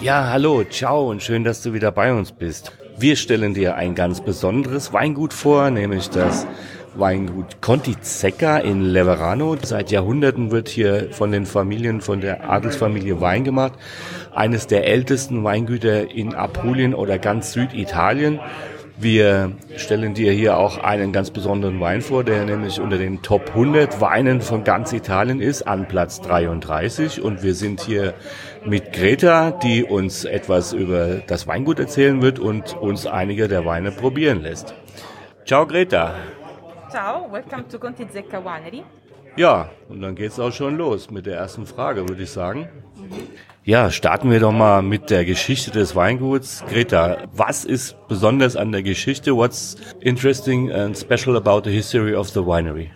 [0.00, 2.70] Ja, hallo, ciao und schön, dass du wieder bei uns bist.
[2.98, 6.46] Wir stellen dir ein ganz besonderes Weingut vor, nämlich das
[6.94, 9.56] Weingut Conti Zecca in Leverano.
[9.60, 13.72] Seit Jahrhunderten wird hier von den Familien, von der Adelsfamilie Wein gemacht.
[14.32, 18.38] Eines der ältesten Weingüter in Apulien oder ganz Süditalien.
[19.00, 23.50] Wir stellen dir hier auch einen ganz besonderen Wein vor, der nämlich unter den Top
[23.50, 27.22] 100 Weinen von ganz Italien ist, an Platz 33.
[27.22, 28.14] Und wir sind hier
[28.64, 33.92] mit Greta, die uns etwas über das Weingut erzählen wird und uns einige der Weine
[33.92, 34.74] probieren lässt.
[35.46, 36.16] Ciao Greta.
[36.90, 38.82] Ciao, welcome to Conti Zecca Winery.
[39.36, 42.68] Ja, und dann geht's auch schon los mit der ersten Frage, würde ich sagen.
[43.68, 46.64] Ja, starten wir doch mal mit der Geschichte des Weinguts.
[46.70, 49.36] Greta, was ist besonders an der Geschichte?
[49.36, 52.88] What's interesting and special about the history of the winery?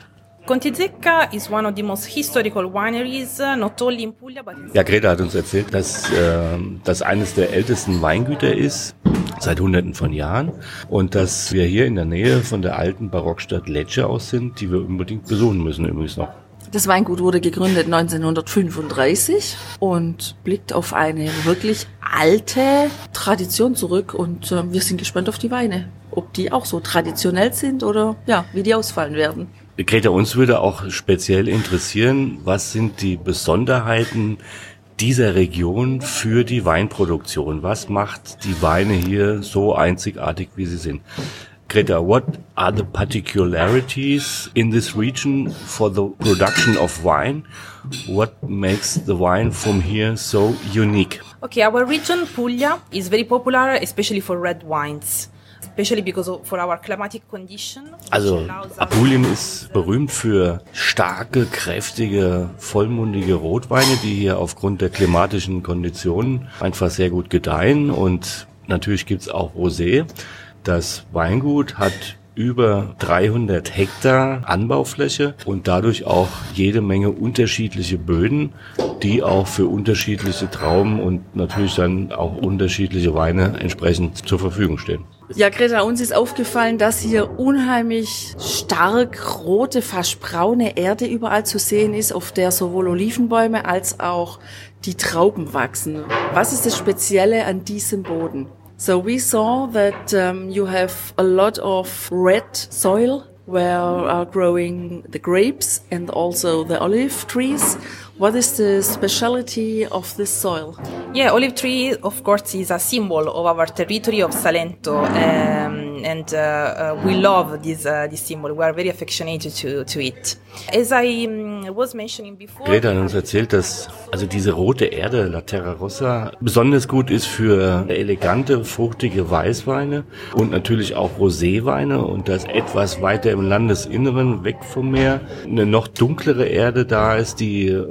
[0.46, 4.54] Conti Zecca is one of the most historical wineries, uh, not only in Puglia but
[4.54, 8.96] in Ja, Greta hat uns erzählt, dass äh, das eines der ältesten Weingüter ist,
[9.40, 10.52] seit hunderten von Jahren.
[10.88, 14.72] Und dass wir hier in der Nähe von der alten Barockstadt Lecce aus sind, die
[14.72, 16.32] wir unbedingt besuchen müssen übrigens noch.
[16.72, 24.72] Das Weingut wurde gegründet 1935 und blickt auf eine wirklich alte Tradition zurück und äh,
[24.72, 25.90] wir sind gespannt auf die Weine.
[26.10, 29.48] Ob die auch so traditionell sind oder ja, wie die ausfallen werden.
[29.76, 34.38] Greta, uns würde auch speziell interessieren, was sind die Besonderheiten
[34.98, 37.62] dieser Region für die Weinproduktion?
[37.62, 41.02] Was macht die Weine hier so einzigartig, wie sie sind?
[41.72, 42.24] Greta, what
[42.58, 47.44] are the particularities in this region for the production of wine?
[48.06, 51.20] What makes the wine from here so unique?
[51.42, 55.30] Okay, our region, Puglia, is very popular, especially for red wines.
[55.62, 57.88] Especially because of, for our climatic condition.
[58.10, 58.46] Also
[58.76, 66.90] Apulien ist berühmt für starke, kräftige, vollmundige Rotweine, die hier aufgrund der klimatischen Konditionen einfach
[66.90, 67.90] sehr gut gedeihen.
[67.90, 70.04] Und natürlich gibt's auch Rosé.
[70.64, 78.52] Das Weingut hat über 300 Hektar Anbaufläche und dadurch auch jede Menge unterschiedliche Böden,
[79.02, 85.04] die auch für unterschiedliche Trauben und natürlich dann auch unterschiedliche Weine entsprechend zur Verfügung stehen.
[85.34, 91.58] Ja, Greta, uns ist aufgefallen, dass hier unheimlich stark rote, fast braune Erde überall zu
[91.58, 94.38] sehen ist, auf der sowohl Olivenbäume als auch
[94.84, 96.04] die Trauben wachsen.
[96.34, 98.46] Was ist das Spezielle an diesem Boden?
[98.82, 105.02] So we saw that um, you have a lot of red soil where are growing
[105.02, 107.76] the grapes and also the olive trees.
[108.18, 110.76] What is the speciality of this soil?
[111.14, 116.32] Yeah, olive tree, of course, is a symbol of our territory of Salento, um, and
[116.32, 118.52] uh, uh, we love this uh, this symbol.
[118.54, 120.36] We are very affectionated to, to it.
[120.72, 121.26] As I
[121.70, 126.32] was mentioning before, Greta hat uns erzählt, dass also diese rote Erde, La Terra Rossa,
[126.40, 130.04] besonders gut ist für elegante, fruchtige Weißweine
[130.34, 135.88] und natürlich auch Roséweine und dass etwas weiter im Landesinneren, weg vom Meer, eine noch
[135.88, 137.82] dunklere Erde da ist, die äh,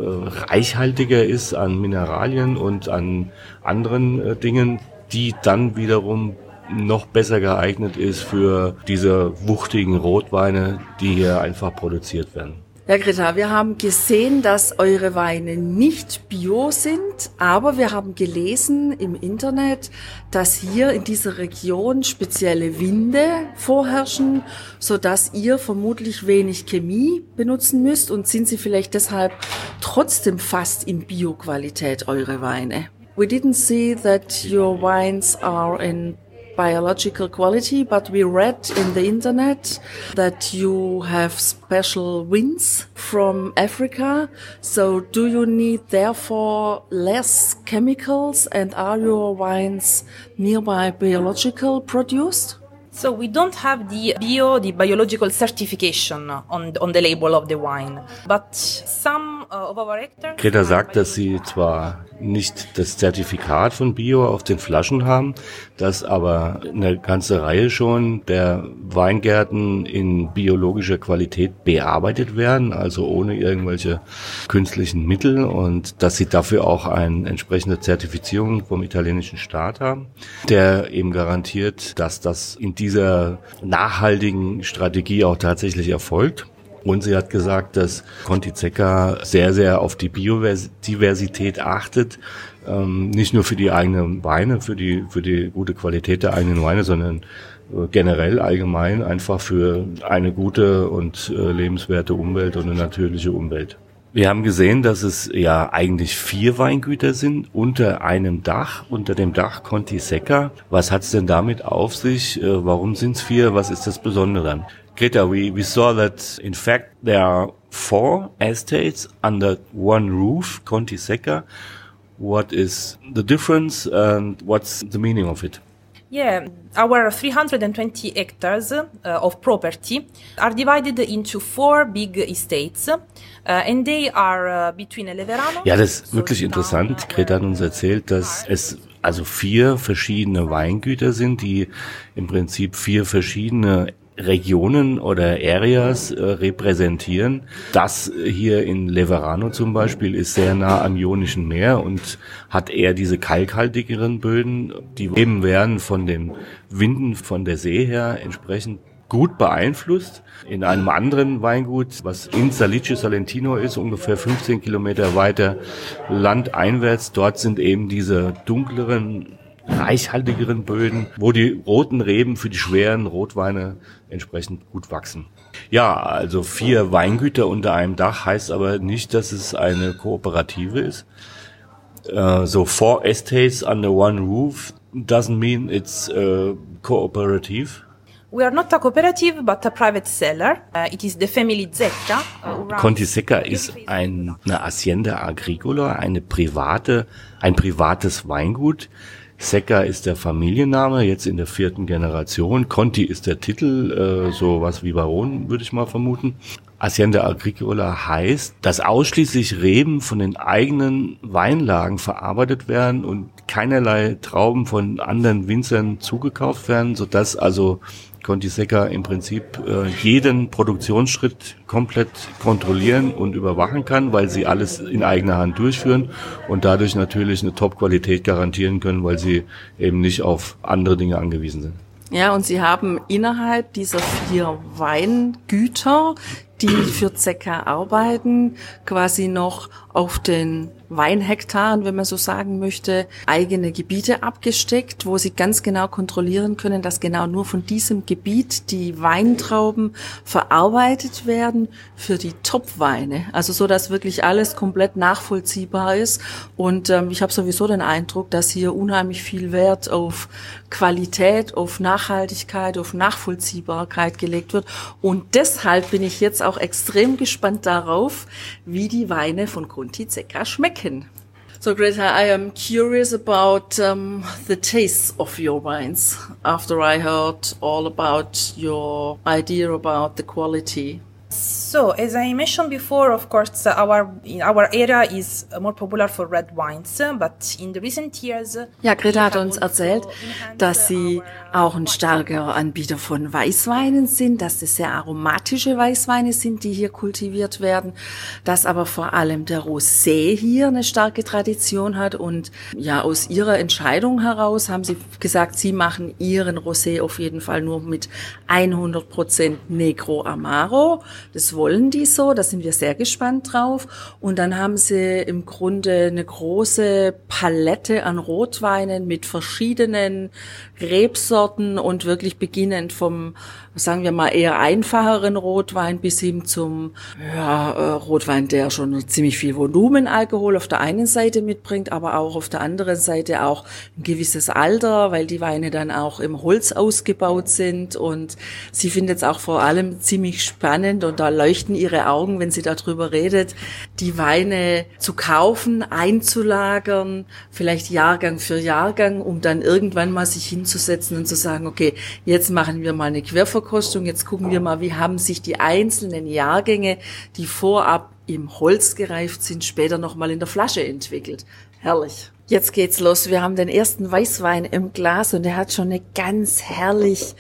[0.50, 3.32] reichhaltiger ist an Mineralien und an
[3.64, 4.80] anderen äh, Dingen,
[5.12, 6.36] die dann wiederum
[6.74, 12.56] noch besser geeignet ist für diese wuchtigen Rotweine, die hier einfach produziert werden.
[12.88, 18.92] Ja, Greta, wir haben gesehen, dass eure Weine nicht bio sind, aber wir haben gelesen
[18.92, 19.92] im Internet,
[20.32, 24.44] dass hier in dieser Region spezielle Winde vorherrschen,
[24.80, 29.32] so dass ihr vermutlich wenig Chemie benutzen müsst und sind sie vielleicht deshalb
[29.80, 32.88] trotzdem fast in Bio-Qualität eure Weine.
[33.16, 36.18] We didn't see that your wines are in
[36.56, 39.80] biological quality, but we read in the internet
[40.16, 44.30] that you have special winds from Africa.
[44.62, 50.04] So do you need therefore less chemicals and are your wines
[50.38, 52.58] nearby biological produced?
[52.94, 57.58] So we don't have the bio, the biological certification on on the label of the
[57.58, 60.36] wine, but some uh, of our hectares.
[60.38, 65.36] Greta sagt, dass sie zwar nicht das Zertifikat von Bio auf den Flaschen haben,
[65.78, 73.36] dass aber eine ganze Reihe schon der Weingärten in biologischer Qualität bearbeitet werden, also ohne
[73.38, 74.02] irgendwelche
[74.48, 80.08] künstlichen Mittel und dass sie dafür auch eine entsprechende Zertifizierung vom italienischen Staat haben,
[80.50, 86.46] der eben garantiert, dass das in dieser nachhaltigen Strategie auch tatsächlich erfolgt.
[86.84, 92.20] Und sie hat gesagt, dass Conti Zecca sehr, sehr auf die Biodiversität achtet.
[92.68, 96.62] Ähm, nicht nur für die eigenen Weine, für die, für die gute Qualität der eigenen
[96.62, 97.22] Weine, sondern
[97.72, 103.78] äh, generell allgemein einfach für eine gute und äh, lebenswerte Umwelt und eine natürliche Umwelt.
[104.14, 109.32] Wir haben gesehen, dass es ja eigentlich vier Weingüter sind unter einem Dach, unter dem
[109.32, 110.52] Dach Conti Secca.
[110.70, 112.42] Was hat's denn damit auf sich?
[112.44, 113.54] Äh, warum sind's vier?
[113.54, 114.66] Was ist das Besondere?
[114.96, 120.98] Greta, we, we saw that in fact there are four estates under one roof, Conti
[120.98, 121.44] Secca.
[122.18, 125.60] What is the difference and what's the meaning of it?
[126.12, 130.08] Yeah, our 320 hectares uh, of property
[130.38, 133.00] are divided into four big estates, uh,
[133.46, 135.62] and they are uh, between Leverano.
[135.64, 137.08] Ja, das ist wirklich interessant.
[137.08, 141.70] Greta hat uns erzählt, dass es also vier verschiedene Weingüter sind, die
[142.16, 143.94] im Prinzip vier verschiedene
[144.26, 147.44] Regionen oder Areas äh, repräsentieren.
[147.74, 152.18] Das hier in Leverano zum Beispiel ist sehr nah am Ionischen Meer und
[152.50, 156.32] hat eher diese kalkhaltigeren Böden, die eben werden von den
[156.70, 158.80] Winden von der See her entsprechend
[159.12, 160.24] gut beeinflusst.
[160.50, 165.58] In einem anderen Weingut, was in Salice Salentino ist, ungefähr 15 Kilometer weiter
[166.10, 173.06] landeinwärts, dort sind eben diese dunkleren reichhaltigeren Böden, wo die roten Reben für die schweren
[173.06, 173.78] Rotweine
[174.10, 175.28] entsprechend gut wachsen.
[175.70, 181.06] Ja, also vier Weingüter unter einem Dach heißt aber nicht, dass es eine Kooperative ist.
[182.12, 187.84] Uh, so four estates under one roof doesn't mean it's uh, cooperative.
[188.32, 190.62] We are not a cooperative, but a private seller.
[190.74, 192.24] Uh, it is the family Zecca.
[192.44, 197.08] Uh, Conti Secca ist ein, eine Hacienda Agricola, eine private,
[197.42, 198.90] ein privates Weingut.
[199.42, 202.70] Secca ist der Familienname, jetzt in der vierten Generation.
[202.70, 203.92] Conti ist der Titel,
[204.30, 206.36] äh, so was wie Baron, würde ich mal vermuten.
[206.82, 214.66] Hacienda Agricola heißt, dass ausschließlich Reben von den eigenen Weinlagen verarbeitet werden und keinerlei Trauben
[214.66, 217.82] von anderen Winzern zugekauft werden, sodass also
[218.24, 222.10] Conti Secca im Prinzip äh, jeden Produktionsschritt komplett
[222.42, 226.10] kontrollieren und überwachen kann, weil sie alles in eigener Hand durchführen
[226.48, 229.44] und dadurch natürlich eine Top-Qualität garantieren können, weil sie
[229.78, 231.74] eben nicht auf andere Dinge angewiesen sind.
[232.12, 236.16] Ja, und sie haben innerhalb dieser vier Weingüter,
[236.62, 238.56] die für Zecca arbeiten,
[238.86, 245.32] quasi noch auf den Weinhektaren, wenn man so sagen möchte, eigene Gebiete abgesteckt, wo sie
[245.32, 249.96] ganz genau kontrollieren können, dass genau nur von diesem Gebiet die Weintrauben
[250.26, 253.26] verarbeitet werden für die Topweine.
[253.32, 256.22] Also so, dass wirklich alles komplett nachvollziehbar ist.
[256.58, 260.28] Und ähm, ich habe sowieso den Eindruck, dass hier unheimlich viel Wert auf
[260.70, 264.66] Qualität, auf Nachhaltigkeit, auf Nachvollziehbarkeit gelegt wird.
[265.02, 268.28] Und deshalb bin ich jetzt auch extrem gespannt darauf,
[268.66, 270.81] wie die Weine von Conti Zecca schmecken.
[271.60, 277.54] So Greta, I am curious about um, the taste of your wines after I heard
[277.62, 281.02] all about your idea about the quality.
[281.72, 284.12] So, as I mentioned before, of course, our
[284.44, 288.58] our area is more popular for red wines, but in the recent years.
[288.82, 290.06] Ja, Greta hat uns erzählt,
[290.58, 291.22] dass sie
[291.54, 296.90] auch ein starker Anbieter von Weißweinen sind, dass es sehr aromatische Weißweine sind, die hier
[296.90, 297.94] kultiviert werden,
[298.44, 303.60] dass aber vor allem der Rosé hier eine starke Tradition hat und ja, aus ihrer
[303.60, 308.10] Entscheidung heraus haben sie gesagt, sie machen ihren Rosé auf jeden Fall nur mit
[308.50, 311.02] 100% Negro Amaro.
[311.32, 314.16] Das wollen die so, da sind wir sehr gespannt drauf.
[314.20, 320.32] Und dann haben sie im Grunde eine große Palette an Rotweinen mit verschiedenen
[320.82, 323.36] Rebsorten und wirklich beginnend vom,
[323.76, 326.92] sagen wir mal, eher einfacheren Rotwein bis hin zum
[327.36, 332.36] ja, äh, Rotwein, der schon ziemlich viel Volumenalkohol auf der einen Seite mitbringt, aber auch
[332.36, 333.66] auf der anderen Seite auch
[333.98, 337.96] ein gewisses Alter, weil die Weine dann auch im Holz ausgebaut sind.
[337.96, 338.38] Und
[338.72, 342.64] sie findet es auch vor allem ziemlich spannend und da leuchten ihre Augen, wenn sie
[342.64, 343.56] darüber redet,
[344.00, 350.71] die Weine zu kaufen, einzulagern, vielleicht Jahrgang für Jahrgang, um dann irgendwann mal sich hinzusetzen
[351.18, 351.94] und zu sagen, okay,
[352.26, 356.28] jetzt machen wir mal eine Querverkostung, jetzt gucken wir mal, wie haben sich die einzelnen
[356.28, 356.98] Jahrgänge,
[357.38, 361.46] die vorab im Holz gereift sind, später nochmal in der Flasche entwickelt.
[361.80, 362.32] Herrlich.
[362.48, 363.30] Jetzt geht's los.
[363.30, 367.34] Wir haben den ersten Weißwein im Glas und der hat schon eine ganz herrlich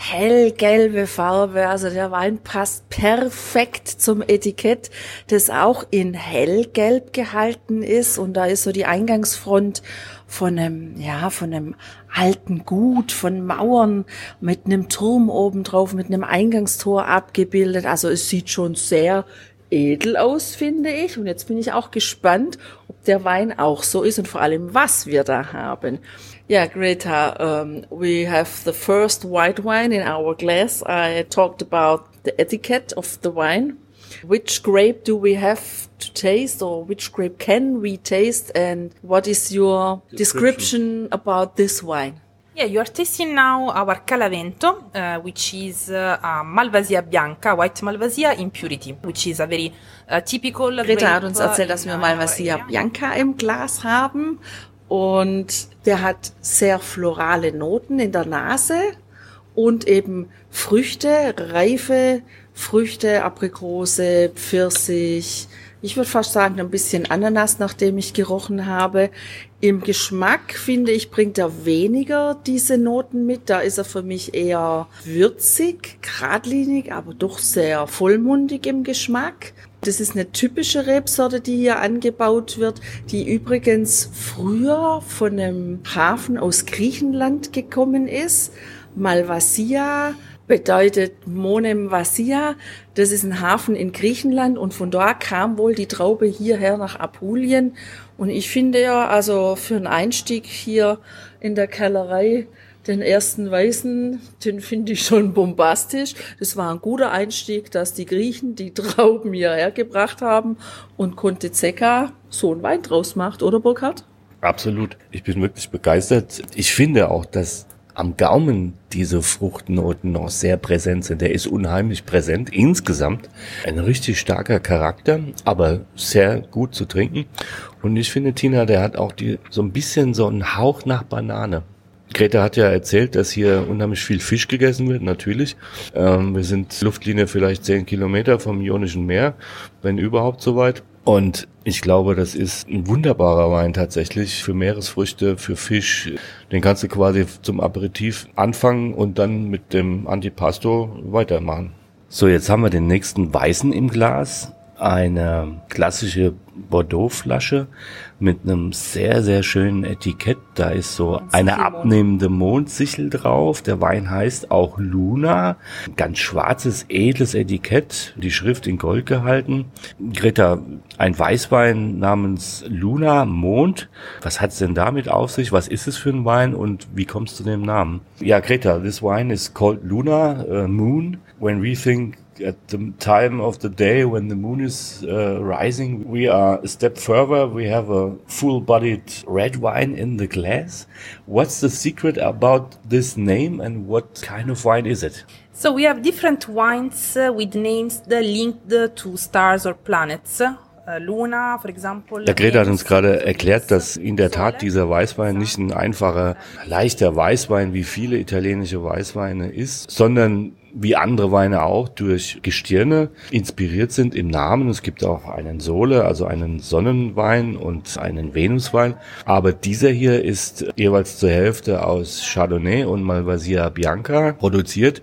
[0.00, 1.68] hellgelbe Farbe.
[1.68, 4.90] Also der Wein passt perfekt zum Etikett,
[5.28, 8.18] das auch in hellgelb gehalten ist.
[8.18, 9.82] Und da ist so die Eingangsfront
[10.26, 11.74] von einem, ja, von einem
[12.12, 14.06] alten Gut, von Mauern
[14.40, 17.84] mit einem Turm oben drauf, mit einem Eingangstor abgebildet.
[17.84, 19.26] Also es sieht schon sehr
[19.70, 21.18] edel aus, finde ich.
[21.18, 24.72] Und jetzt bin ich auch gespannt, ob der Wein auch so ist und vor allem,
[24.72, 25.98] was wir da haben.
[26.50, 30.82] Ja, Greta, um, we have the first white wine in our glass.
[30.82, 33.76] I talked about the etiquette of the wine.
[34.24, 39.28] Which grape do we have to taste or which grape can we taste and what
[39.28, 42.20] is your description, description about this wine?
[42.56, 47.76] Yeah, you are tasting now our Calavento, uh, which is uh, a Malvasia Bianca, white
[47.76, 49.72] Malvasia in purity, which is a very
[50.08, 54.40] uh, typical Greta hat uns erzählt, dass wir Malvasia Bianca im Glas haben
[54.90, 58.74] und der hat sehr florale Noten in der Nase
[59.54, 65.46] und eben Früchte, reife Früchte, Aprikose, Pfirsich,
[65.82, 69.10] ich würde fast sagen, ein bisschen Ananas, nachdem ich gerochen habe.
[69.60, 73.48] Im Geschmack, finde ich, bringt er weniger diese Noten mit.
[73.48, 79.54] Da ist er für mich eher würzig, geradlinig, aber doch sehr vollmundig im Geschmack.
[79.82, 86.36] Das ist eine typische Rebsorte, die hier angebaut wird, die übrigens früher von einem Hafen
[86.36, 88.52] aus Griechenland gekommen ist.
[88.94, 90.14] Malvasia
[90.46, 92.56] bedeutet Monem Vasia.
[92.94, 96.96] Das ist ein Hafen in Griechenland und von da kam wohl die Traube hierher nach
[96.98, 97.74] Apulien.
[98.18, 100.98] Und ich finde ja, also für einen Einstieg hier
[101.38, 102.48] in der Kellerei,
[102.86, 106.14] den ersten Weißen, den finde ich schon bombastisch.
[106.38, 110.56] Das war ein guter Einstieg, dass die Griechen die Trauben hierher gebracht haben
[110.96, 114.04] und Conte Zecca so einen Wein draus macht, oder Burkhard?
[114.40, 114.96] Absolut.
[115.10, 116.42] Ich bin wirklich begeistert.
[116.54, 121.20] Ich finde auch, dass am Gaumen diese Fruchtnoten noch sehr präsent sind.
[121.20, 122.50] Der ist unheimlich präsent.
[122.50, 123.28] Insgesamt
[123.66, 127.26] ein richtig starker Charakter, aber sehr gut zu trinken.
[127.82, 131.02] Und ich finde, Tina, der hat auch die, so ein bisschen so einen Hauch nach
[131.02, 131.62] Banane.
[132.12, 135.56] Greta hat ja erzählt, dass hier unheimlich viel Fisch gegessen wird, natürlich.
[135.94, 139.34] Ähm, wir sind Luftlinie vielleicht zehn Kilometer vom Ionischen Meer,
[139.82, 140.82] wenn überhaupt so weit.
[141.04, 146.12] Und ich glaube, das ist ein wunderbarer Wein tatsächlich für Meeresfrüchte, für Fisch.
[146.52, 151.72] Den kannst du quasi zum Aperitif anfangen und dann mit dem Antipasto weitermachen.
[152.08, 154.52] So, jetzt haben wir den nächsten Weißen im Glas.
[154.76, 156.34] Eine klassische
[156.68, 157.66] Bordeaux-Flasche
[158.20, 160.38] mit einem sehr, sehr schönen Etikett.
[160.54, 163.62] Da ist so eine abnehmende Mondsichel drauf.
[163.62, 165.56] Der Wein heißt auch Luna.
[165.96, 168.14] Ganz schwarzes, edles Etikett.
[168.16, 169.66] Die Schrift in Gold gehalten.
[170.12, 170.60] Greta,
[170.98, 173.88] ein Weißwein namens Luna Mond.
[174.22, 175.50] Was hat's denn damit auf sich?
[175.50, 178.00] Was ist es für ein Wein und wie kommst du zu dem Namen?
[178.20, 181.18] Ja, Greta, this wine is called Luna uh, Moon.
[181.38, 186.08] When we think at the time of the day when the moon is uh, rising,
[186.08, 187.46] we are a step further.
[187.46, 190.86] We have a full-bodied red wine in the glass.
[191.26, 195.24] What's the secret about this name and what kind of wine is it?
[195.52, 200.40] So we have different wines uh, with names that linked to stars or planets.
[200.40, 202.24] Uh, Luna, for example.
[202.24, 206.36] Der Greta hat uns gerade erklärt, dass in der Tat dieser Weißwein nicht ein einfacher,
[206.66, 213.92] leichter Weißwein wie viele italienische Weißweine ist, sondern wie andere Weine auch durch Gestirne inspiriert
[213.92, 214.68] sind im Namen.
[214.68, 218.94] Es gibt auch einen Sole, also einen Sonnenwein und einen Venuswein.
[219.24, 225.02] Aber dieser hier ist jeweils zur Hälfte aus Chardonnay und Malvasia Bianca produziert.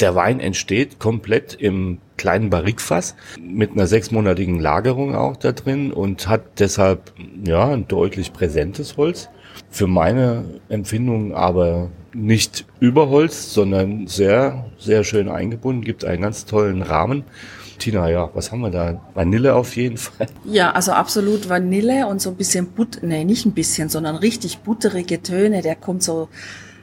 [0.00, 6.28] Der Wein entsteht komplett im kleinen Barrikfass mit einer sechsmonatigen Lagerung auch da drin und
[6.28, 7.12] hat deshalb
[7.44, 9.28] ja ein deutlich präsentes Holz.
[9.70, 16.82] Für meine Empfindung aber nicht überholzt, sondern sehr, sehr schön eingebunden, gibt einen ganz tollen
[16.82, 17.24] Rahmen.
[17.78, 19.00] Tina, ja, was haben wir da?
[19.14, 20.26] Vanille auf jeden Fall.
[20.44, 24.58] Ja, also absolut Vanille und so ein bisschen Butter, nee, nicht ein bisschen, sondern richtig
[24.58, 25.62] butterige Töne.
[25.62, 26.28] Der kommt so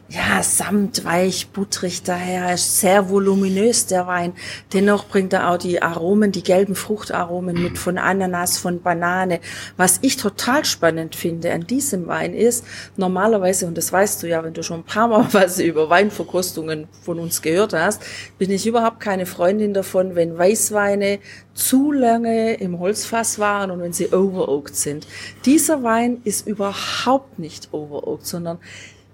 [0.09, 4.33] ja, samtweich, butterig daher, ist sehr voluminös, der Wein.
[4.71, 9.41] Dennoch bringt er auch die Aromen, die gelben Fruchtaromen mit von Ananas, von Banane.
[9.75, 12.63] Was ich total spannend finde an diesem Wein ist,
[12.95, 16.87] normalerweise, und das weißt du ja, wenn du schon ein paar Mal was über Weinverkostungen
[17.01, 18.01] von uns gehört hast,
[18.37, 21.19] bin ich überhaupt keine Freundin davon, wenn Weißweine
[21.53, 25.05] zu lange im Holzfass waren und wenn sie overoaked sind.
[25.43, 28.59] Dieser Wein ist überhaupt nicht overoaked, sondern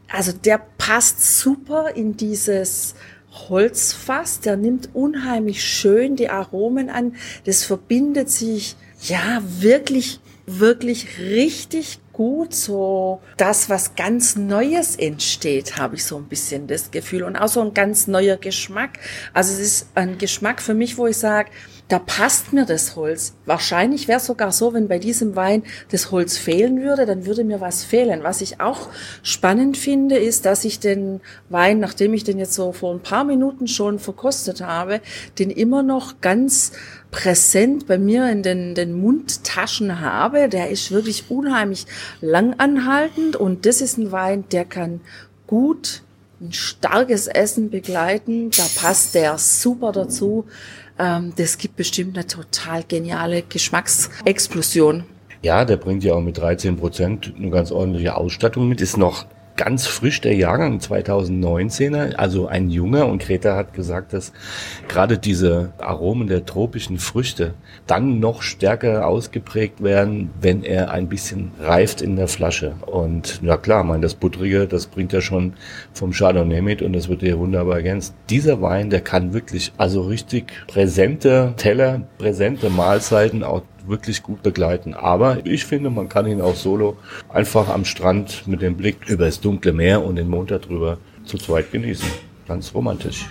[0.10, 2.96] also der passt super in dieses
[3.32, 12.00] Holzfass, der nimmt unheimlich schön die Aromen an, das verbindet sich ja wirklich, wirklich richtig
[12.14, 17.24] gut, so das, was ganz Neues entsteht, habe ich so ein bisschen das Gefühl.
[17.24, 19.00] Und auch so ein ganz neuer Geschmack.
[19.34, 21.50] Also es ist ein Geschmack für mich, wo ich sage,
[21.90, 23.34] da passt mir das Holz.
[23.46, 27.44] Wahrscheinlich wäre es sogar so, wenn bei diesem Wein das Holz fehlen würde, dann würde
[27.44, 28.24] mir was fehlen.
[28.24, 28.90] Was ich auch
[29.22, 33.26] spannend finde, ist, dass ich den Wein, nachdem ich den jetzt so vor ein paar
[33.26, 35.02] Minuten schon verkostet habe,
[35.40, 36.72] den immer noch ganz
[37.12, 40.50] präsent bei mir in den, den Mundtaschen habe.
[40.50, 41.86] Der ist wirklich unheimlich
[42.22, 45.02] langanhaltend und das ist ein Wein, der kann
[45.48, 46.02] gut
[46.42, 48.52] ein starkes Essen begleiten.
[48.52, 50.46] Da passt der super dazu.
[51.00, 55.04] Ähm, das gibt bestimmt eine total geniale Geschmacksexplosion.
[55.42, 58.80] Ja, der bringt ja auch mit 13 Prozent eine ganz ordentliche Ausstattung mit.
[58.80, 64.34] Ist noch ganz frisch der Jahrgang 2019er, also ein junger und Greta hat gesagt, dass
[64.88, 67.54] gerade diese Aromen der tropischen Früchte
[67.86, 72.74] dann noch stärker ausgeprägt werden, wenn er ein bisschen reift in der Flasche.
[72.86, 75.54] Und ja klar, mein das Buttrige, das bringt er schon
[75.94, 78.16] vom Chardonnay mit und das wird hier wunderbar ergänzt.
[78.30, 84.94] Dieser Wein, der kann wirklich also richtig präsente Teller, präsente Mahlzeiten auch wirklich gut begleiten.
[84.94, 86.98] Aber ich finde, man kann ihn auch solo
[87.30, 91.38] einfach am Strand mit dem Blick über das dunkle Meer und den Mond darüber zu
[91.38, 92.08] zweit genießen.
[92.48, 93.26] Ganz romantisch.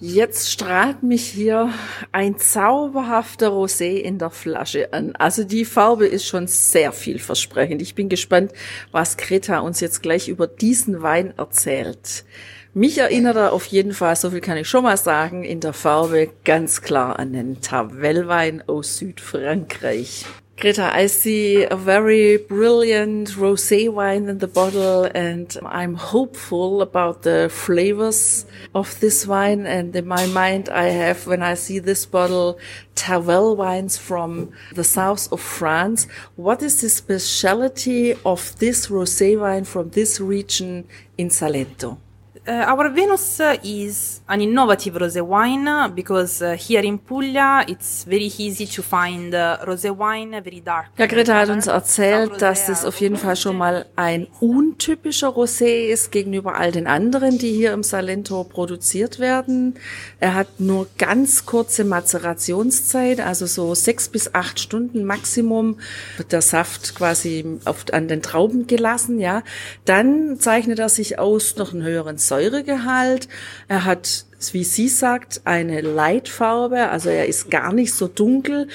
[0.00, 1.70] Jetzt strahlt mich hier
[2.12, 5.16] ein zauberhafter Rosé in der Flasche an.
[5.16, 7.82] Also die Farbe ist schon sehr vielversprechend.
[7.82, 8.52] Ich bin gespannt,
[8.92, 12.24] was Greta uns jetzt gleich über diesen Wein erzählt.
[12.74, 15.72] Mich erinnert er auf jeden Fall, so viel kann ich schon mal sagen, in der
[15.72, 20.26] Farbe ganz klar an den Tavelwein aus Südfrankreich.
[20.60, 27.22] Greta, I see a very brilliant rosé wine in the bottle and I'm hopeful about
[27.22, 28.44] the flavors
[28.74, 29.66] of this wine.
[29.66, 32.58] And in my mind, I have, when I see this bottle,
[32.96, 36.08] Tavel wines from the south of France.
[36.34, 41.98] What is the speciality of this rosé wine from this region in Salento?
[42.48, 48.32] Uh, our Venus is an innovative rosé wine because uh, here in Puglia it's very
[48.38, 50.86] easy to find rosé wine very dark.
[50.96, 55.90] Ja, Greta hat uns erzählt, dass das auf jeden Fall schon mal ein untypischer Rosé
[55.90, 59.74] ist gegenüber all den anderen, die hier im Salento produziert werden.
[60.18, 65.80] Er hat nur ganz kurze Mazerationszeit, also so sechs bis acht Stunden Maximum
[66.16, 69.42] wird der Saft quasi auf, an den Trauben gelassen, ja.
[69.84, 73.28] Dann zeichnet er sich aus noch einen höheren Säure Säuregehalt.
[73.66, 78.68] Er hat, wie sie sagt, eine Leitfarbe, also er ist gar nicht so dunkel.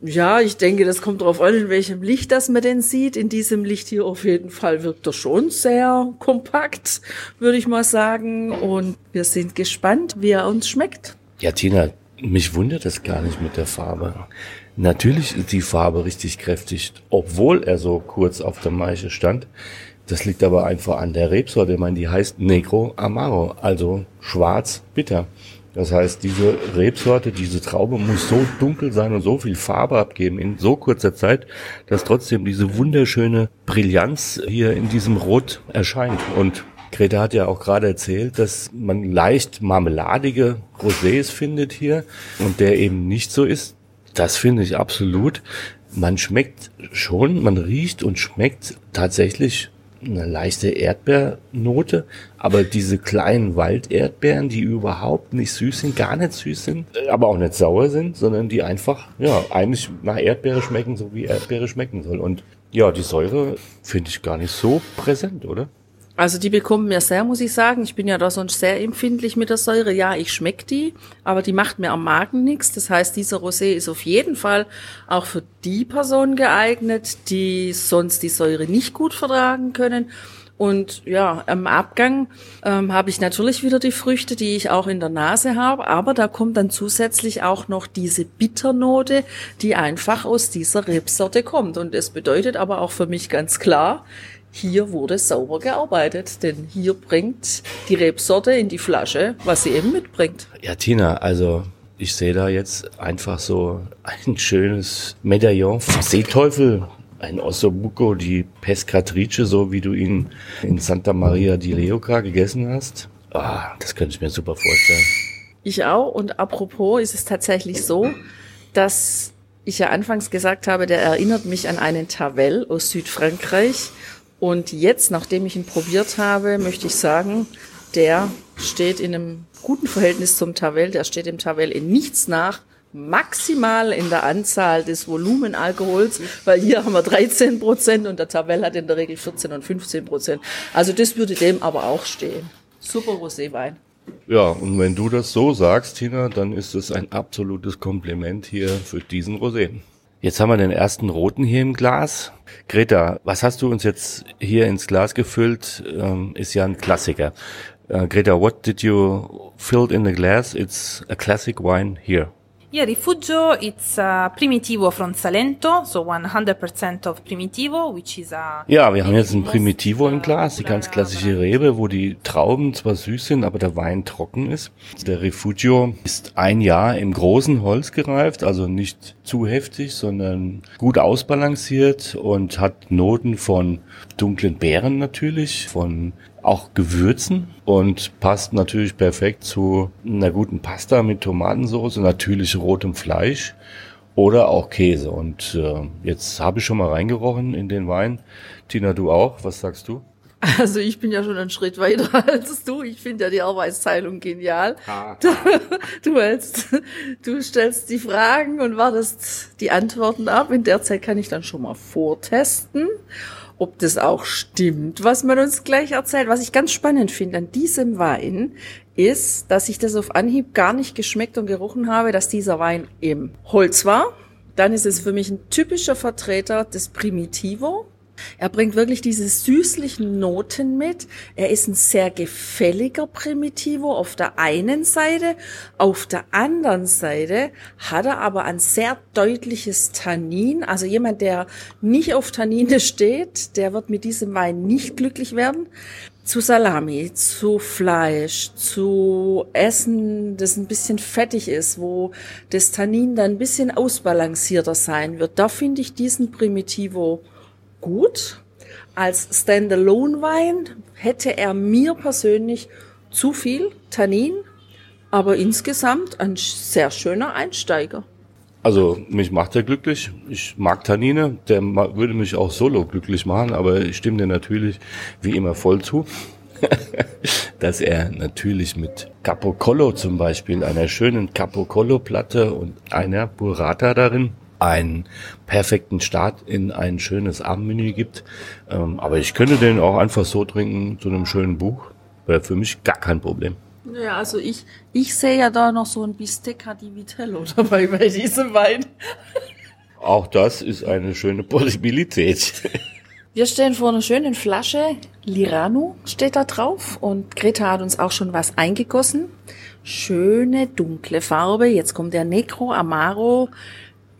[0.00, 3.16] Ja, ich denke, das kommt darauf an, in welchem Licht das man den sieht.
[3.16, 7.00] In diesem Licht hier auf jeden Fall wirkt er schon sehr kompakt,
[7.38, 8.52] würde ich mal sagen.
[8.52, 11.16] Und wir sind gespannt, wie er uns schmeckt.
[11.40, 11.88] Ja, Tina,
[12.20, 14.14] mich wundert das gar nicht mit der Farbe.
[14.76, 19.46] Natürlich ist die Farbe richtig kräftig, obwohl er so kurz auf der Maische stand.
[20.06, 21.72] Das liegt aber einfach an der Rebsorte.
[21.72, 25.26] Ich meine, die heißt Negro Amaro, also schwarz bitter.
[25.74, 30.38] Das heißt, diese Rebsorte, diese Traube muss so dunkel sein und so viel Farbe abgeben
[30.38, 31.46] in so kurzer Zeit,
[31.88, 36.20] dass trotzdem diese wunderschöne Brillanz hier in diesem Rot erscheint.
[36.36, 42.04] Und Greta hat ja auch gerade erzählt, dass man leicht marmeladige Rosés findet hier
[42.38, 43.74] und der eben nicht so ist.
[44.14, 45.42] Das finde ich absolut.
[45.96, 49.70] Man schmeckt schon, man riecht und schmeckt tatsächlich
[50.06, 52.04] eine leichte Erdbeernote,
[52.38, 57.38] aber diese kleinen Walderdbeeren, die überhaupt nicht süß sind, gar nicht süß sind, aber auch
[57.38, 62.02] nicht sauer sind, sondern die einfach, ja, eigentlich nach Erdbeere schmecken, so wie Erdbeere schmecken
[62.02, 62.18] soll.
[62.18, 65.68] Und ja, die Säure finde ich gar nicht so präsent, oder?
[66.16, 67.82] Also die bekommen mir sehr, muss ich sagen.
[67.82, 69.92] Ich bin ja da sonst sehr empfindlich mit der Säure.
[69.92, 72.70] Ja, ich schmeck die, aber die macht mir am Magen nichts.
[72.70, 74.66] Das heißt, dieser Rosé ist auf jeden Fall
[75.08, 80.10] auch für die Personen geeignet, die sonst die Säure nicht gut vertragen können.
[80.56, 82.28] Und ja, am Abgang
[82.64, 86.14] ähm, habe ich natürlich wieder die Früchte, die ich auch in der Nase habe, aber
[86.14, 89.24] da kommt dann zusätzlich auch noch diese Bitternote,
[89.62, 91.76] die einfach aus dieser Rebsorte kommt.
[91.76, 94.04] Und es bedeutet aber auch für mich ganz klar,
[94.54, 99.90] hier wurde sauber gearbeitet, denn hier bringt die Rebsorte in die Flasche, was sie eben
[99.90, 100.46] mitbringt.
[100.62, 101.64] Ja, Tina, also
[101.98, 106.86] ich sehe da jetzt einfach so ein schönes Medaillon vom Seeteufel,
[107.18, 110.28] ein Ossobuco di Pescatrice, so wie du ihn
[110.62, 113.08] in Santa Maria di Leuca gegessen hast.
[113.32, 115.04] Ah, das könnte ich mir super vorstellen.
[115.64, 116.12] Ich auch.
[116.12, 118.08] Und apropos ist es tatsächlich so,
[118.72, 119.32] dass
[119.64, 123.90] ich ja anfangs gesagt habe, der erinnert mich an einen Tavel aus Südfrankreich.
[124.40, 127.46] Und jetzt, nachdem ich ihn probiert habe, möchte ich sagen,
[127.94, 130.90] der steht in einem guten Verhältnis zum Tavel.
[130.90, 132.60] Der steht dem Tavel in nichts nach
[132.94, 138.64] maximal in der Anzahl des Volumenalkohols, weil hier haben wir 13 Prozent und der Tabelle
[138.66, 140.42] hat in der Regel 14 und 15 Prozent.
[140.72, 142.48] Also das würde dem aber auch stehen.
[142.78, 143.74] Super Roséwein.
[144.28, 148.68] Ja, und wenn du das so sagst, Tina, dann ist es ein absolutes Kompliment hier
[148.68, 149.70] für diesen Rosé.
[150.24, 152.32] Jetzt haben wir den ersten roten hier im Glas.
[152.66, 155.84] Greta, was hast du uns jetzt hier ins Glas gefüllt?
[155.86, 157.34] Ähm, ist ja ein Klassiker.
[157.90, 160.54] Uh, Greta, what did you fill in the glass?
[160.54, 162.28] It's a classic wine here.
[162.74, 168.64] Yeah, Rifugio, it's a Primitivo from Salento, so 100% of Primitivo, which is a...
[168.66, 172.74] Ja, wir haben jetzt ein Primitivo im Glas, die ganz klassische Rebe, wo die Trauben
[172.74, 174.72] zwar süß sind, aber der Wein trocken ist.
[175.06, 180.98] Der Rifugio ist ein Jahr im großen Holz gereift, also nicht zu heftig, sondern gut
[180.98, 183.78] ausbalanciert und hat Noten von
[184.16, 186.12] dunklen Beeren natürlich, von
[186.44, 193.54] auch Gewürzen und passt natürlich perfekt zu einer guten Pasta mit Tomatensauce, natürlich rotem Fleisch
[194.14, 195.10] oder auch Käse.
[195.10, 198.20] Und äh, jetzt habe ich schon mal reingerochen in den Wein.
[198.68, 199.42] Tina, du auch?
[199.42, 200.02] Was sagst du?
[200.58, 202.82] Also ich bin ja schon einen Schritt weiter als du.
[202.82, 204.76] Ich finde ja die Arbeitsteilung genial.
[205.20, 205.28] Du,
[206.02, 206.68] du, hältst,
[207.24, 210.50] du stellst die Fragen und wartest die Antworten ab.
[210.50, 212.88] In der Zeit kann ich dann schon mal vortesten
[213.58, 216.28] ob das auch stimmt, was man uns gleich erzählt.
[216.28, 218.52] Was ich ganz spannend finde an diesem Wein
[218.96, 222.88] ist, dass ich das auf Anhieb gar nicht geschmeckt und gerochen habe, dass dieser Wein
[223.00, 224.12] im Holz war.
[224.56, 227.86] Dann ist es für mich ein typischer Vertreter des Primitivo.
[228.38, 231.06] Er bringt wirklich diese süßlichen Noten mit.
[231.36, 235.36] Er ist ein sehr gefälliger Primitivo auf der einen Seite.
[235.78, 240.64] Auf der anderen Seite hat er aber ein sehr deutliches Tannin.
[240.64, 241.46] Also jemand, der
[241.80, 245.68] nicht auf Tannine steht, der wird mit diesem Wein nicht glücklich werden.
[246.24, 252.12] Zu Salami, zu Fleisch, zu Essen, das ein bisschen fettig ist, wo
[252.48, 255.38] das Tannin dann ein bisschen ausbalancierter sein wird.
[255.38, 257.20] Da finde ich diesen Primitivo
[257.84, 258.40] gut.
[258.94, 262.68] Als Standalone-Wein hätte er mir persönlich
[263.10, 264.32] zu viel Tannin,
[265.10, 268.04] aber insgesamt ein sehr schöner Einsteiger.
[268.62, 270.10] Also mich macht er glücklich.
[270.30, 271.36] Ich mag Tannine.
[271.48, 274.80] Der würde mich auch solo glücklich machen, aber ich stimme dir natürlich
[275.20, 276.06] wie immer voll zu,
[277.58, 284.30] dass er natürlich mit Capocollo zum Beispiel, einer schönen Capocollo-Platte und einer Burrata darin,
[284.64, 285.06] einen
[285.46, 288.24] perfekten Start in ein schönes Abendmenü gibt.
[288.70, 291.90] Ähm, aber ich könnte den auch einfach so trinken zu einem schönen Buch.
[292.26, 293.56] Wäre für mich gar kein Problem.
[293.92, 298.08] Ja, also ich, ich sehe ja da noch so ein Bistecca di Vitello dabei bei
[298.08, 298.86] diesem Wein.
[300.00, 302.62] Auch das ist eine schöne Possibilität.
[303.34, 304.96] Wir stehen vor einer schönen Flasche.
[305.24, 309.24] Lirano steht da drauf und Greta hat uns auch schon was eingegossen.
[309.82, 311.66] Schöne dunkle Farbe.
[311.66, 313.48] Jetzt kommt der Necro Amaro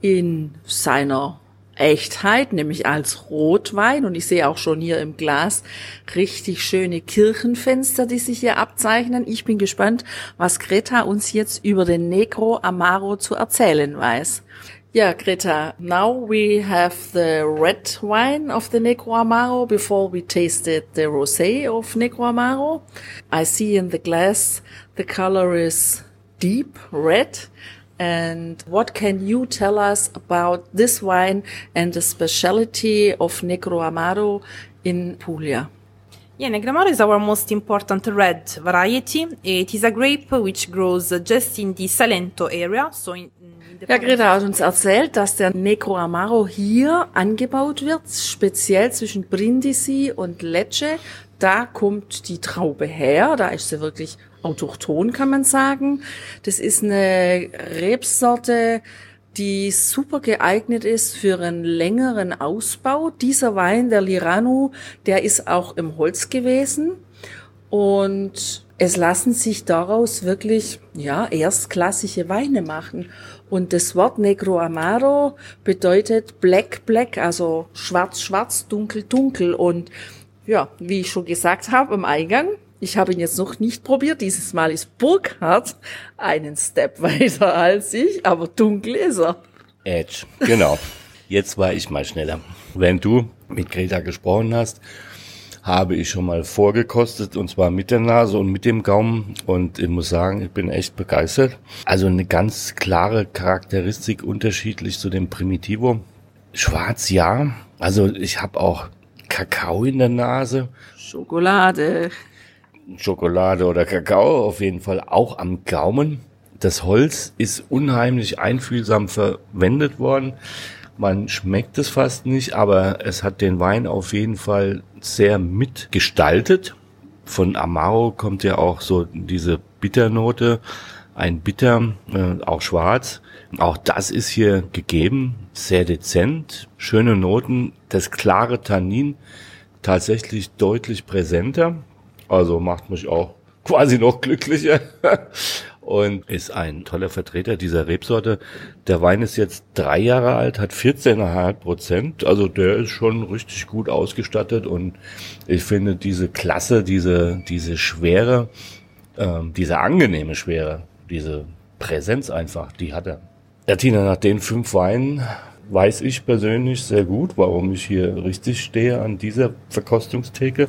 [0.04, 1.40] in seiner
[1.76, 4.04] Echtheit, nämlich als Rotwein.
[4.04, 5.62] Und ich sehe auch schon hier im Glas
[6.14, 9.24] richtig schöne Kirchenfenster, die sich hier abzeichnen.
[9.26, 10.04] Ich bin gespannt,
[10.36, 14.42] was Greta uns jetzt über den Negro Amaro zu erzählen weiß.
[14.92, 20.84] Ja, Greta, now we have the red wine of the Negro Amaro before we tasted
[20.92, 22.82] the rosé of Negro Amaro.
[23.32, 24.62] I see in the glass
[24.96, 26.04] the color is
[26.40, 27.48] deep red
[27.98, 34.42] And what can you tell us about this wine and the speciality of Negro Amaro
[34.82, 35.70] in Puglia?
[36.36, 39.28] Yeah, Negramaro is our most important red variety.
[39.44, 42.90] It is a grape which grows just in the Salento area.
[42.92, 43.54] So in, in
[43.86, 50.12] ja, Greta hat uns erzählt, dass der Negro Amaro hier angebaut wird, speziell zwischen Brindisi
[50.14, 50.98] und Lecce.
[51.44, 56.00] Da kommt die Traube her, da ist sie wirklich autochton, kann man sagen.
[56.42, 57.50] Das ist eine
[57.82, 58.80] Rebsorte,
[59.36, 63.10] die super geeignet ist für einen längeren Ausbau.
[63.10, 64.72] Dieser Wein, der Lirano,
[65.04, 66.92] der ist auch im Holz gewesen
[67.68, 73.10] und es lassen sich daraus wirklich, ja, erstklassige Weine machen.
[73.50, 79.52] Und das Wort Negro Amaro bedeutet Black Black, also schwarz schwarz, dunkel dunkel.
[79.52, 79.90] Und
[80.46, 82.48] ja, wie ich schon gesagt habe im Eingang,
[82.80, 84.20] ich habe ihn jetzt noch nicht probiert.
[84.20, 85.76] Dieses Mal ist Burkhardt
[86.16, 89.42] einen Step weiter als ich, aber dunkel ist er.
[89.84, 90.78] Edge, genau.
[91.28, 92.40] Jetzt war ich mal schneller.
[92.74, 94.80] Wenn du mit Greta gesprochen hast,
[95.62, 99.78] habe ich schon mal vorgekostet und zwar mit der Nase und mit dem Gaumen und
[99.78, 101.58] ich muss sagen, ich bin echt begeistert.
[101.86, 106.00] Also eine ganz klare Charakteristik unterschiedlich zu dem Primitivo.
[106.52, 108.88] Schwarz ja, also ich habe auch
[109.34, 110.68] Kakao in der Nase.
[110.96, 112.10] Schokolade.
[112.96, 116.20] Schokolade oder Kakao auf jeden Fall auch am Gaumen.
[116.60, 120.34] Das Holz ist unheimlich einfühlsam verwendet worden.
[120.98, 126.76] Man schmeckt es fast nicht, aber es hat den Wein auf jeden Fall sehr mitgestaltet.
[127.24, 130.60] Von Amaro kommt ja auch so diese Bitternote,
[131.14, 133.20] ein Bitter, äh, auch schwarz.
[133.58, 139.16] Auch das ist hier gegeben, sehr dezent, schöne Noten, das klare Tannin
[139.82, 141.76] tatsächlich deutlich präsenter,
[142.28, 144.80] also macht mich auch quasi noch glücklicher.
[145.80, 148.38] Und ist ein toller Vertreter dieser Rebsorte.
[148.86, 153.66] Der Wein ist jetzt drei Jahre alt, hat 14,5 Prozent, also der ist schon richtig
[153.66, 154.66] gut ausgestattet.
[154.66, 154.94] Und
[155.46, 158.48] ich finde diese Klasse, diese, diese Schwere,
[159.18, 161.44] ähm, diese angenehme Schwere, diese
[161.78, 163.20] Präsenz einfach, die hat er.
[163.68, 165.22] Ja, Tina, nach den fünf Weinen
[165.70, 170.68] weiß ich persönlich sehr gut, warum ich hier richtig stehe an dieser Verkostungstheke.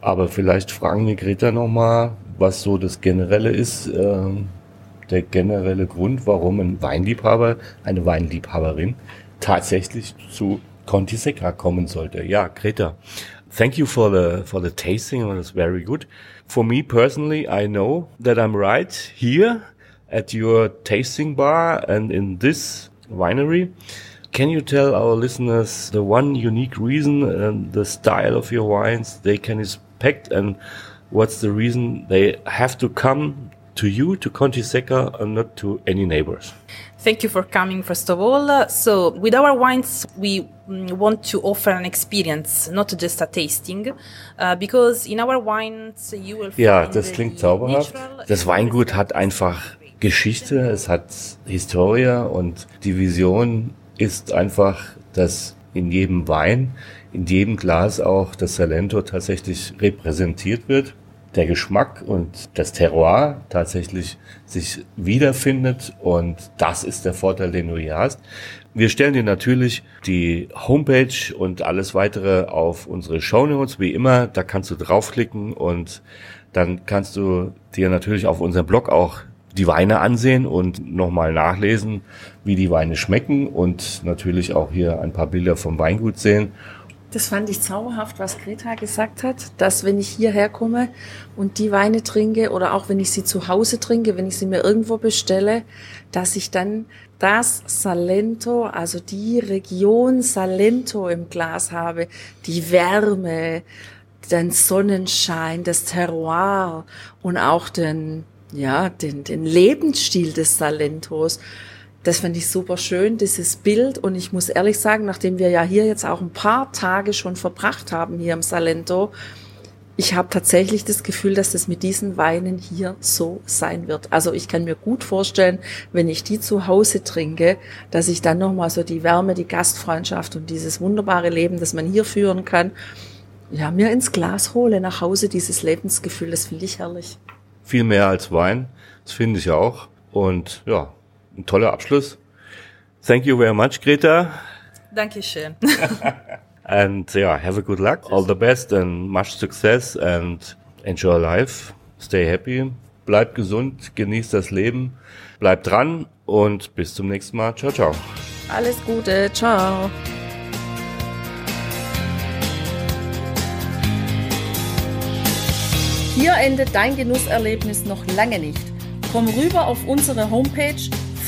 [0.00, 4.18] Aber vielleicht fragen wir Greta nochmal, was so das Generelle ist, äh,
[5.10, 8.94] der generelle Grund, warum ein Weinliebhaber, eine Weinliebhaberin
[9.40, 12.22] tatsächlich zu Conti Secca kommen sollte.
[12.22, 12.96] Ja, Greta,
[13.56, 15.22] thank you for the for the tasting.
[15.22, 16.06] It was very good.
[16.50, 19.68] For me personally, I know that I'm right here
[20.10, 23.72] at your tasting bar and in this winery.
[24.32, 29.20] Can you tell our listeners the one unique reason and the style of your wines
[29.20, 30.56] they can expect and
[31.10, 35.80] what's the reason they have to come to you, to Conti Secca, and not to
[35.86, 36.52] any neighbors?
[37.02, 38.68] Thank you for coming, first of all.
[38.68, 43.92] So, with our wines, we mm, want to offer an experience, not just a tasting,
[44.38, 47.94] uh, because in our wines you will Ja, das klingt zauberhaft.
[48.28, 51.06] Das Weingut hat einfach Geschichte, es hat
[51.46, 56.74] Historie und die Vision ist einfach, dass in jedem Wein,
[57.12, 60.94] in jedem Glas auch das Salento tatsächlich repräsentiert wird,
[61.34, 67.76] der Geschmack und das Terroir tatsächlich sich wiederfindet und das ist der Vorteil, den du
[67.76, 68.20] hier hast.
[68.74, 74.26] Wir stellen dir natürlich die Homepage und alles weitere auf unsere Show Notes, wie immer.
[74.26, 76.02] Da kannst du draufklicken und
[76.52, 79.22] dann kannst du dir natürlich auf unserem Blog auch
[79.56, 82.02] die Weine ansehen und nochmal nachlesen,
[82.44, 86.52] wie die Weine schmecken und natürlich auch hier ein paar Bilder vom Weingut sehen.
[87.12, 90.90] Das fand ich zauberhaft, was Greta gesagt hat, dass wenn ich hierher komme
[91.36, 94.46] und die Weine trinke oder auch wenn ich sie zu Hause trinke, wenn ich sie
[94.46, 95.62] mir irgendwo bestelle,
[96.12, 96.86] dass ich dann
[97.18, 102.06] das Salento, also die Region Salento im Glas habe,
[102.46, 103.62] die Wärme,
[104.30, 106.84] den Sonnenschein, das Terroir
[107.22, 111.38] und auch den ja, den, den Lebensstil des Salentos.
[112.02, 113.98] Das finde ich super schön, dieses Bild.
[113.98, 117.36] Und ich muss ehrlich sagen, nachdem wir ja hier jetzt auch ein paar Tage schon
[117.36, 119.12] verbracht haben hier im Salento,
[119.96, 124.10] ich habe tatsächlich das Gefühl, dass das mit diesen Weinen hier so sein wird.
[124.10, 125.58] Also ich kann mir gut vorstellen,
[125.92, 127.58] wenn ich die zu Hause trinke,
[127.90, 131.86] dass ich dann nochmal so die Wärme, die Gastfreundschaft und dieses wunderbare Leben, das man
[131.86, 132.70] hier führen kann,
[133.50, 137.18] ja, mir ins Glas hole nach Hause, dieses Lebensgefühl, das finde ich herrlich
[137.70, 138.68] viel mehr als Wein.
[139.04, 139.88] Das finde ich auch.
[140.12, 140.92] Und ja,
[141.36, 142.18] ein toller Abschluss.
[143.02, 144.30] Thank you very much, Greta.
[144.94, 145.56] Dankeschön.
[146.64, 148.10] and yeah, have a good luck.
[148.10, 151.72] All the best and much success and enjoy life.
[151.98, 152.70] Stay happy.
[153.06, 154.92] Bleibt gesund, genießt das Leben,
[155.40, 157.54] bleibt dran und bis zum nächsten Mal.
[157.56, 157.92] Ciao, ciao.
[158.54, 159.30] Alles Gute.
[159.32, 159.90] Ciao.
[166.14, 168.60] Hier endet dein Genusserlebnis noch lange nicht.
[169.10, 170.90] Komm rüber auf unsere Homepage